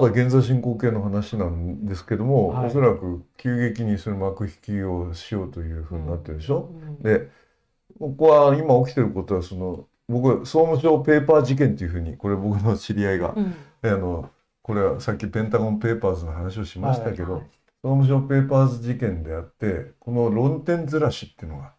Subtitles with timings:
[0.00, 2.66] まだ現在進行形の話なんですけども、はい。
[2.66, 6.70] おそらく急激にその幕引きをしようというふうになってるでしょ？
[6.70, 7.28] うんで
[7.98, 13.54] 僕は今起きてることはその僕総務省ペーパー事件というふうにこれ僕の知り合いが、うん。
[13.82, 14.30] あの
[14.62, 17.42] これはさっきペンタゴンペーパーズの話をしましたけど、はい。
[17.82, 21.72] 総務省ペーパーズ事件であってこの論点ずらしっていうのが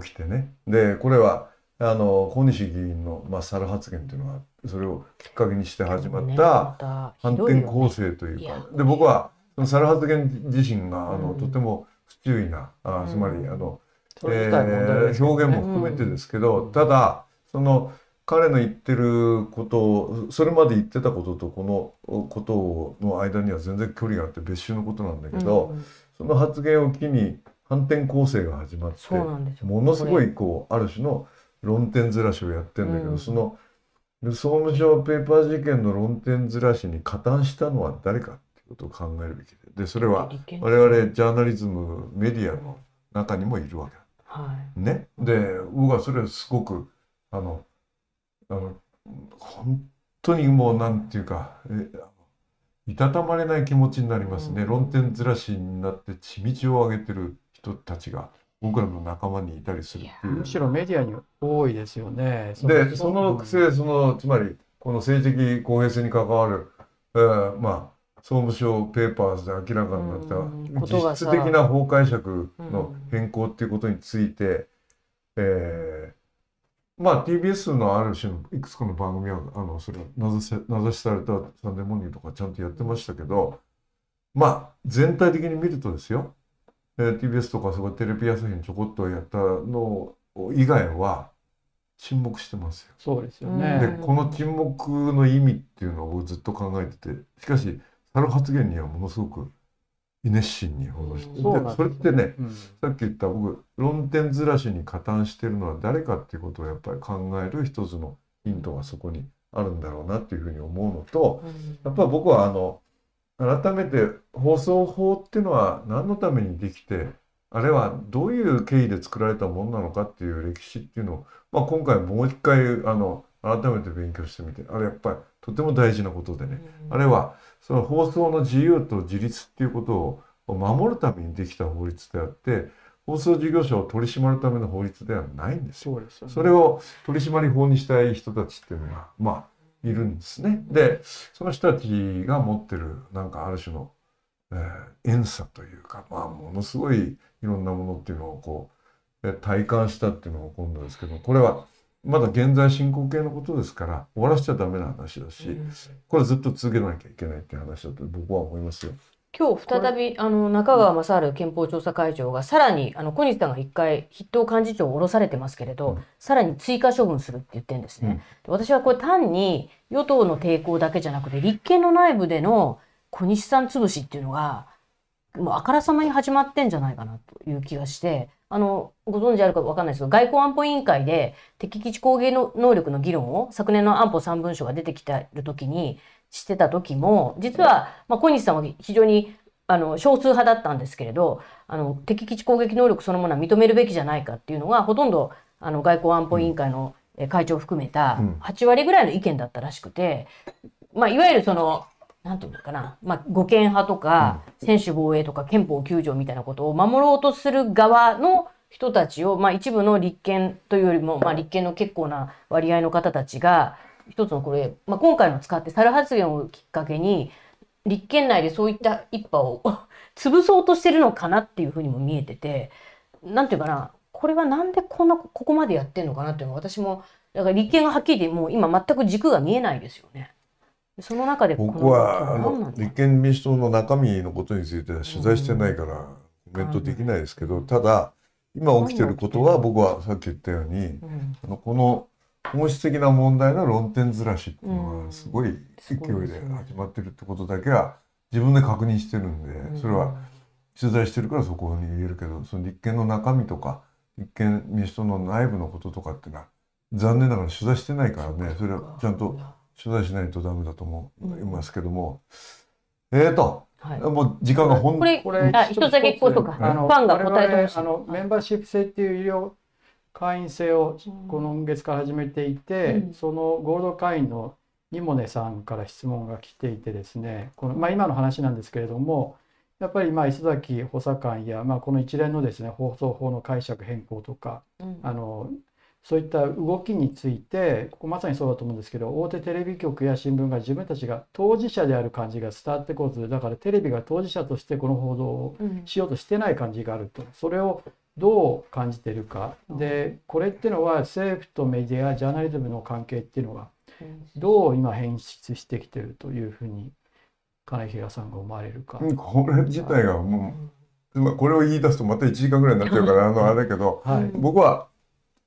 [0.00, 0.54] 起きてね。
[0.68, 1.49] でこれは
[1.82, 11.38] あの小西議員の、まあ、猿発言っていうのがそれをきっかけにして始まっねた反転攻勢というか、で僕はその猿発言自身があの、うん。
[11.38, 13.80] とても不注意なあつまりうんあの、
[14.28, 14.50] え
[15.18, 16.72] 表現も含めてですけど、うん。
[16.72, 17.92] ただその
[18.26, 25.84] 彼の言ってることをそれまで言ってたこととこのことの間には全然距離があって別種のことなんだけど、うん
[26.20, 29.14] その発言を機に反転攻勢が始まって
[29.64, 31.26] ものすごいこうある種の
[31.62, 33.18] 論点ずらしをやってんだけど、うん。
[33.18, 33.58] その
[34.22, 42.78] 総務省ペーパー事件の論点ずらしに加担したのは誰かっていうことを考えるべきででそれは我々ジャーナリズムメディアの
[43.12, 45.08] 中にもいるわけはね。
[45.18, 46.90] で僕はそれすごく
[47.30, 47.64] あの
[48.48, 48.76] あの
[49.38, 49.88] 本
[50.20, 51.56] 当にもうなんていうか
[52.86, 54.68] いたたまれない気持ちになりますね、うん。
[54.68, 58.28] 論点ずらしになって血道を上げてる人たちが
[58.60, 60.36] 僕らの仲間にいたりするっていう。
[60.38, 60.46] む。
[60.46, 62.54] しろメディアに多いですよね。
[62.62, 66.72] でそのくせそのつまりこの政治的公平性に関わる、
[67.14, 70.34] えーまあ総務省ペーパーズで明らかになった
[70.94, 74.68] 実質的な法解釈の変更っていうことについて、
[75.36, 76.20] えー
[77.02, 83.60] まあ TBS のある種のいくつかの番組はあのそれは名指し名指しされた「サンデーモーニング」とかちゃんとやってましたけど
[84.34, 86.39] まあ全体的に見るとですよ、えー
[87.18, 90.16] TBS とかそこテレビ朝日にちょこっとやったの
[90.54, 91.30] 以外は
[91.98, 92.94] 沈黙してますよ。
[92.98, 93.80] そうですようんね。
[93.80, 97.80] でこの沈黙の意味っていうのをずっと考えててしかし
[98.14, 99.52] 猿発言にはものすごく
[100.24, 112.82] 熱心に報道して、うんそうなんですでそれってねうんさっき言った僕論点ずらしに加担してるのは誰かっていうことをやっぱり考える一つのヒントがそこにあるんだろうなっていうふうに思うのというんやっぱり僕はあの
[113.40, 117.08] 改めて放送法っていうのは何のためにできて
[117.50, 129.94] あれはどういう経緯で作られたものなのかっていう歴史っていうのを、まあ、今回もう一回あの改めて勉強してみてあれやっぱりとても大事なことでねあれはその放送の自由と自立っていうこと
[130.46, 132.68] を守るためにできた法律であって
[133.06, 135.94] 放送事業者を取り締まるための法律ではないんですよ。
[135.94, 136.34] そうですよね。
[136.34, 140.62] それを取締法にしたい人たちっていうのがまあいるんですね。
[140.70, 141.00] で
[141.32, 143.92] その人たちが持ってるなんかある種の、
[144.52, 148.70] えー、遠さというかまあものすごいいろんなものっていうのをこ
[149.22, 151.66] うえー体感したっていうのが今度ですけどこれは
[152.04, 155.72] まだ現在進行形のことですから終わらせちゃダメな話だし、うん
[156.08, 158.92] これずっと続けなきゃいけないっていう話だと僕は思いますよ。
[159.38, 166.04] 今日再びあの中川雅治憲法調査会長がさらにあの小西さんが一回筆頭幹事長を降ろされてますけれど、うん。
[166.18, 168.22] さらに追加処分するって言ってるんですね。
[168.46, 172.80] 私はこれ単に与党の抵抗だけじゃなくて立憲の内部での
[173.10, 174.66] 小西さん潰しっていうのが
[175.36, 186.00] もうあからさまに始まってんじゃないかなという気がしてあのご存知あるかわかんないですけど外交安保委員会で敵基地攻撃の能力の議論を昨年の安保3文書が出てきてる時に
[186.30, 189.34] してた時も実は、まあ、小西さんは非常に
[189.66, 198.32] あの少数派だったんですけれどあの敵基地攻撃能力そのものは認めるべきじゃないかっていうのがほとんどあの外交安保委員会のえ会長を含めたうん。
[198.40, 200.26] 8割ぐらいの意見だったらしくて、
[200.94, 201.86] まあ、いわゆるその
[202.24, 213.76] なんていうのかな、まあ、護憲派とか専守防衛とか憲法9条みたいなことを守ろうとする側の人たちを、まあ、一部の立憲というよりも、まあ、立憲の結構な割合の方たちが
[214.10, 217.30] 一つのこれ、まあ、今回の使って猿発言をきっかけに
[217.86, 219.62] 立憲内でそういった一派を
[220.16, 222.70] 潰そうとしてるのかなっていうふうにも見えてて
[223.22, 230.34] なんていうかなこれはなんでこんなここまでやってんのかなっていうのは私もだから立憲がはっきり言ってもう今全く軸が見えないですよね。
[231.00, 235.94] その中で僕はあの立憲民主党の中身のことについては取材してないから
[236.52, 238.12] コメントできないですけどただ
[238.54, 241.36] 今起きてることは僕はさっき言ったようにうん。
[241.44, 242.08] あのこの
[242.52, 247.96] 本質的な問題の論点ずらしっていうのうんがすごい勢いすごいで始まってるってことだけは
[248.32, 250.16] 自分で確認してるんでそれは
[250.78, 253.82] 取材してるからそこに言えるけどその立憲の中身とか
[254.18, 256.48] 立憲民主党の内部のこととかっていうのは
[256.92, 259.38] 残念ながら取材してないからねそれはちゃんと
[259.82, 262.22] 取材しないとダメだと思いますけども、
[263.12, 267.78] えーとはい、もう時間がほんこれこれあ一つだけそうかあのファンが答えてほしい。
[267.78, 269.52] 我々あのメンバーシップ制っていう医療
[270.20, 273.14] 会員制を今月から始めていて、うん。
[273.14, 274.54] そのゴールド会員の
[274.92, 279.38] ニモネさんから質問が来ていてですね、このまあ、今の話なんですけれども、
[279.78, 285.00] やっぱりまあ磯崎補佐官や、まあ、この一連のですね放送法の解釈変更とかうん。
[285.02, 285.50] あの
[286.02, 295.82] そういった動きについてここまさにそうだと思うんですけど大手テレビ局や新聞が自分たちが当事者である感じが伝わってこずだからテレビが当事者としてこの報道をうん。
[295.86, 297.22] しようとしてない感じがあると。
[297.32, 297.82] それを
[298.16, 299.56] どう感じているか。
[299.70, 303.68] でこれっていうのは政府とメディアジャーナリズムの関係っていうのが
[304.36, 306.92] どう今変質してきてるというふうに
[307.66, 308.98] 金平さんが思われるか。
[309.00, 310.54] うんこれ自体がも
[311.14, 314.88] う、まあこれを言い出すとまた1時間ぐらいになっちゃうからあのあれだけどはい、うん僕は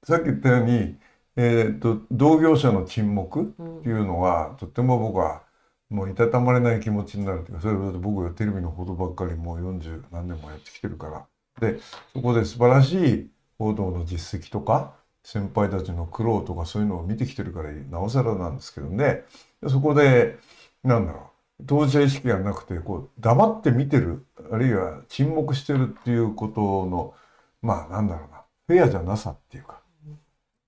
[0.03, 0.97] さっき言ったように、
[1.37, 3.79] えー、と同業者の沈黙うん。
[3.79, 5.43] っていうのはとっても僕は
[5.89, 11.27] もういたたまれない気持ちになるというかそれ僕がテレビの報道ばっかりもう40何年もやってきてるから
[11.59, 11.79] で
[12.13, 19.23] そこで素晴らしい報道の実績とか先輩たちの苦労とかそういうのを見てきてるからなおさらなんですけどね
[19.61, 20.37] でそこで
[20.83, 27.13] なんだろう当事者意識がなくてこう黙って見てるあるいは沈黙してるっていうことの
[27.61, 29.81] まあなんだろうなフェアじゃなさっていうか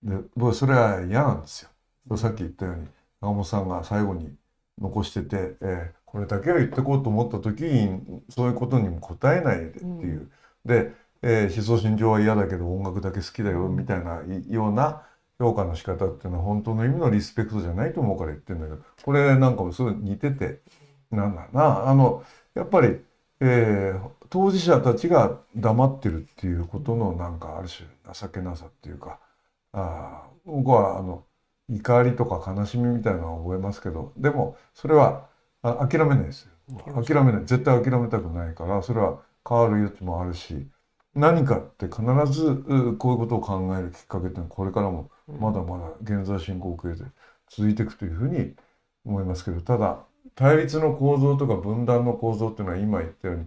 [0.04, 1.64] で僕はそれは嫌なんです
[2.10, 2.18] よ。
[2.18, 2.88] さっき言ったように
[3.22, 4.36] 長本さんが最後に
[4.80, 10.32] 残してて、えーこれだけは言ってこうと思った時にそういうことにも答えないでっていう。
[10.66, 10.92] で、
[11.22, 15.04] えー思想信条は嫌だけど音楽だけ好きだよみたいないような
[15.40, 20.62] 評価の仕方っていうのは本当の意味のリスペクトじゃないと思うから言ってるんだけどこれなんかもすごい似てて
[21.12, 21.88] なんだな。
[21.90, 22.24] あの
[22.56, 23.00] やっぱり、
[23.40, 29.20] えー当事者たちが黙ってるっていうことのなんかある種情けなさっていうか
[29.72, 31.24] あー僕はあの
[31.70, 35.28] 怒りとか悲しみみたいなのは覚えますけどでもそれは
[35.62, 36.52] あ諦めないですよ。
[37.04, 37.46] 諦めない。
[37.46, 40.68] 絶対諦めたくないからそれは変わる余地もあるし
[41.14, 42.02] 何かって必
[42.32, 47.06] ずうこういうことを考えるきっかけっていうのはこれからもまだまだ現在進行形で
[47.50, 48.54] 続いていくというふうに
[49.06, 50.00] 思いますけどただ
[50.36, 53.46] 対立の構造とか分断の構造っていうのは今言ったように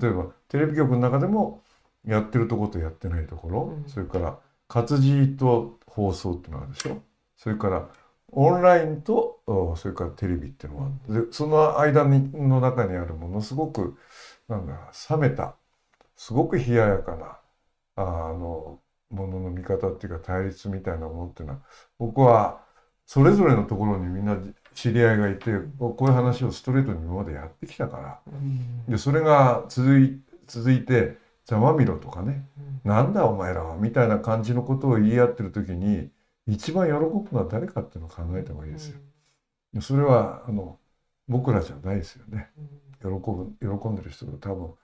[0.00, 1.62] 例えばテレビ局の中でも
[2.06, 3.88] やってるところとやってないところ、うん。
[3.88, 4.38] それから
[4.68, 7.02] 活字と放送っていうのがあるでしょ。
[7.36, 7.88] それから
[8.32, 10.92] オンラインとおそれからテレビっていうのがあっ
[11.22, 13.96] てでその間にの中にあるものすごく
[14.50, 15.54] なんだ冷めた
[16.16, 17.38] すごく冷ややかな
[17.96, 18.80] ああの
[19.10, 21.60] ものの見方っていうか対立みたいなものっていうのは
[21.98, 22.60] 僕は
[23.06, 24.36] それぞれのところにみんな
[24.74, 28.20] 知り合いがいてこういう話をストレートに今までやってきたから
[28.88, 31.16] でそれが続い続いて
[31.46, 32.46] 「ざまみろ」とかね
[32.84, 36.10] 「なんだお前らは」みたいな感じのことを言い合ってる時に
[36.46, 38.98] 一番喜ぶのは誰かっていうのを考えた方がいいですよ。
[39.74, 40.78] でそれはあの
[41.28, 42.50] 僕らじゃないですよね。
[43.00, 44.74] 喜ぶ喜んでる人が多分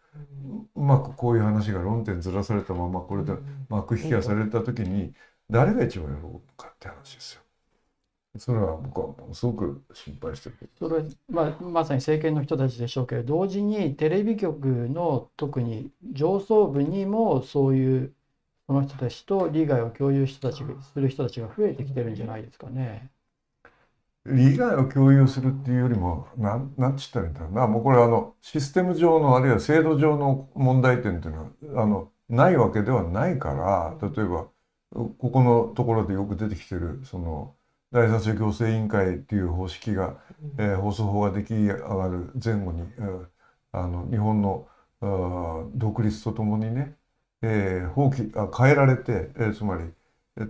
[0.75, 3.33] うまくこういう話が論点ずらされたままこれで
[3.69, 5.15] 幕引きがされた時に
[5.51, 7.43] 誰が一番喜ぶかって話ですよ。
[8.39, 10.57] それは僕はものすごく心配してる。
[10.79, 18.15] それは、まあ、まさに政権の人たちでしょうけど同時にテレビ局の特に上層部にもそういう
[18.67, 23.11] その人たちと利害を共有人たちする人たちが増えてきてるんじゃないですかね。
[24.35, 27.67] 利害を共有するっていうよりもなんなんつったらいいんだろうな。
[27.67, 31.45] もうこれあのシステム上のあるいは制度上の問題点っていうの
[31.77, 34.49] はあのないわけではないから例えば
[34.91, 37.55] ここのところでよく出てきてるその
[37.93, 40.21] 第三者行政委員会っていう方式が、
[40.59, 43.29] えー放送法が出来上がる前後に、えー
[43.73, 44.67] あの日本の
[45.75, 46.97] 独立とともにね、
[47.43, 49.96] えー放棄あ変えられて、えーつまりえー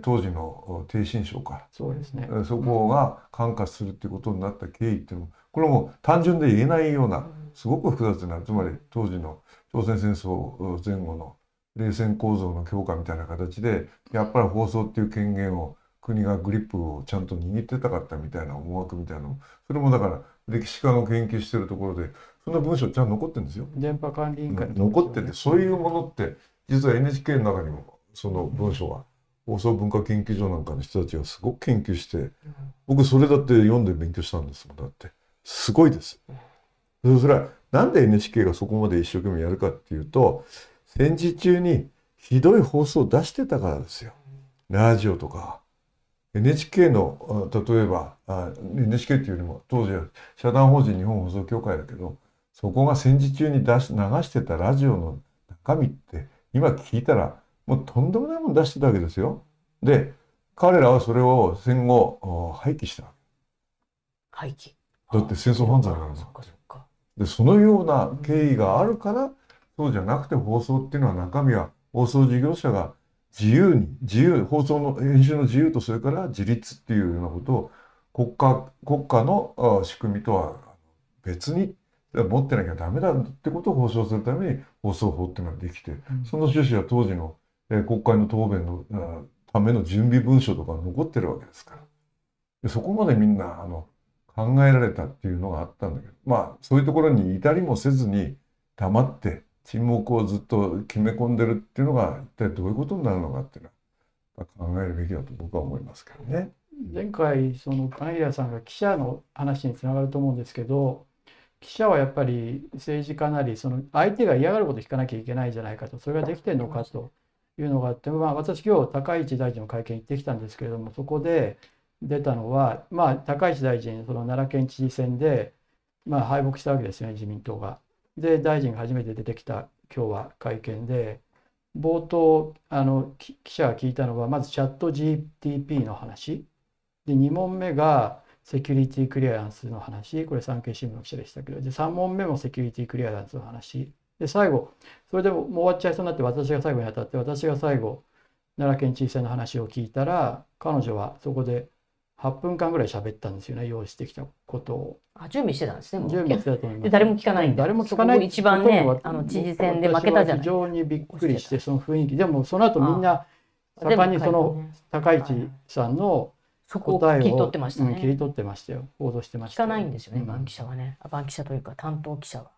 [0.01, 2.33] 当時のお帝信省かそうですねえ。
[2.33, 9.41] ーそこが管轄するっていうことになった経緯っていうのもこれも単純で言えないようなすごく複雑なつまり当時の
[9.71, 11.37] 朝鮮戦争前後の
[11.77, 22.11] 冷戦構造の強化みたいな形でやっぱり放送っていう権限を国がグリップをちゃんと握ってたかったみたいな思惑みたいなのそれもだから歴史家の研究してるところで
[22.45, 23.67] そんな文章ちゃんと残ってるんですよ。
[23.75, 26.37] 電波管理委員会の残っててそういうものって
[26.69, 29.03] 実は NHK の中にもその文章が
[29.47, 32.31] 放送文化研究所なんかの人たちがすごく研究して
[32.85, 35.11] 僕それだって読んで勉強したんですもんだって
[35.45, 36.19] すごいです。
[37.01, 40.45] でそれはなんで NHK がそこまで一生懸命やるかっていうと
[40.85, 41.87] 戦時中に
[42.17, 44.11] ひどい放送を出してたからですよ。
[44.69, 45.61] ラジオとか
[46.33, 50.03] NHK のあ例えばあ NHK っていうよりも当時は
[50.35, 52.17] 社団法人日本放送協会だけど
[52.51, 59.43] そこが戦時中に出し流してたラジオの中身って今聞いたらもうとんでもないもの出してたわけですよ。
[59.83, 60.13] で
[60.55, 63.11] 彼らはそれを戦後お廃棄した。
[64.31, 64.73] 廃棄。
[65.11, 66.85] だって戦争犯罪なんだそっかそっか。
[67.17, 69.31] でそのような経緯があるから
[69.77, 72.93] そうじゃなくて放送っていうのは中身は放送事業者が
[73.37, 77.71] 自由に自由放送の編集の自由とそれから自立っていうようなことを
[78.13, 80.55] 国家国家のあ仕組みとは
[81.23, 81.75] 別に
[82.13, 85.91] 持ってなきゃダメだってことを保障するために放送法っていうのができて、
[86.23, 87.35] その趣旨は当時の、
[87.69, 88.85] え国会の答弁の
[89.49, 91.81] あための準備文書とか残ってるわけですから
[92.63, 93.89] でそこまでみんなあの
[94.27, 98.37] 考えられたっていうのがあったんだけどまあそういうところに至りもせずに
[98.75, 103.71] 黙って沈黙をずっと決め込んでるっていうのが一体どういうことになるのかっていうの
[104.37, 104.45] は
[104.75, 106.53] 考えるべきだと僕は思いますけどね。
[106.93, 111.07] 前回その金平さんが記者の話につながると思うんですけど
[111.59, 117.13] 記者はやっぱり政治家なりその相手が嫌がることを聞かなきゃいけないじゃないかとそれができてるのかと
[117.59, 121.57] いうのがあって、まあ、私今日高市大臣の会見行ってきたんですけれどもそこで
[122.01, 125.53] 出たのは、まあ、高市大臣その奈良県知事選で、
[126.05, 127.79] まあ、敗北したわけですよね自民党が。
[128.17, 131.21] で大臣が初めて出てきた今日は会見で。
[131.77, 136.45] 冒頭あの記者が聞いたのはまずチャット GTP の話。
[137.05, 140.25] で2問目がセキュリティクリアランスの話。
[140.25, 141.61] これ産経新聞の記者でしたけど。
[141.61, 143.91] で3問目もセキュリティクリアランスの話。
[144.19, 144.73] で最後
[145.09, 148.03] それでももう終わっちゃいそうになって私が最後に当たって私が最後
[148.57, 151.69] 奈良県知事選の話を聞いたら彼女はそこで
[152.19, 154.99] 8分間ぐらい喋ったんですよね用意してきたことを。
[155.13, 155.99] あ準備してたんですね。
[155.99, 156.09] もう。
[156.09, 156.83] 準備してたと思います。
[156.83, 158.17] で誰も聞かないんで誰も聞かない。
[158.17, 160.45] そこ一番ねあの知事選で負けたじゃない。
[160.45, 162.15] 私は非常にびっくりしてその雰囲気。
[162.15, 163.27] でもその後みんな
[163.79, 166.33] 盛んにその高市さんの
[166.69, 168.17] 答えを切り取ってましたうん、切りね。
[168.17, 168.87] 取ってましたよ。
[168.97, 169.69] 報道してまし聞たよ。
[169.69, 170.25] かないんですよね、うん。
[170.25, 170.97] バン記者はね。
[171.01, 172.56] あバン記者というか担当記者は。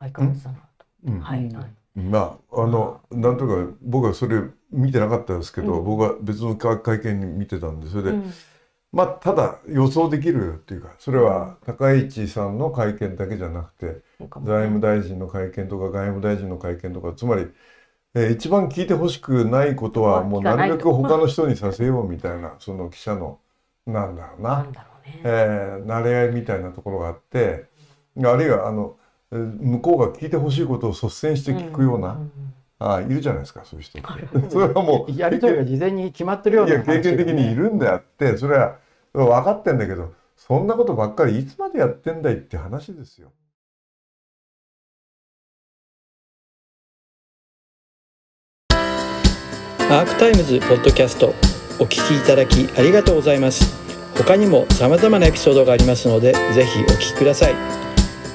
[0.00, 0.86] 相変わらずだなと。
[1.04, 1.20] うん。
[1.20, 1.50] はい、い。
[1.94, 5.84] まああのなんとか僕はそれ見てなかったですけど、うん。
[5.84, 8.32] 僕は別の会会見に見てたんでそれで、うん。
[8.92, 14.02] まあただ予想できるっていうかそれは高市さんの会見だけじゃなくて
[14.44, 17.42] 財務大臣の会見とか外務大臣の会見とかつまり、
[18.14, 23.40] えー一番聞いてほしくないことはもうなるべく他の人にさせようみたいなその記者の
[23.86, 24.50] なんだろうな。
[24.72, 24.86] な。
[25.24, 27.66] えー慣れ合いみたいなところがあって
[28.24, 32.30] あるいはあのえー向こうが聞いてほしいことを率先して聞くような、ん
[32.78, 34.08] あいるじゃないですかそういう人って。
[34.50, 38.76] それはもうやりとりが事前に決まってるようないや経験的にいるんであってそれは
[39.14, 43.32] 分かってんだけどそんなことばっかりいつまでやってんだいって話ですよ。
[49.88, 51.28] アークタイムズポッドキャスト
[51.80, 53.86] お聞きいただきありがとうございます。
[54.16, 57.85] 他にも様々なエピソードがありますのでぜひお聞きください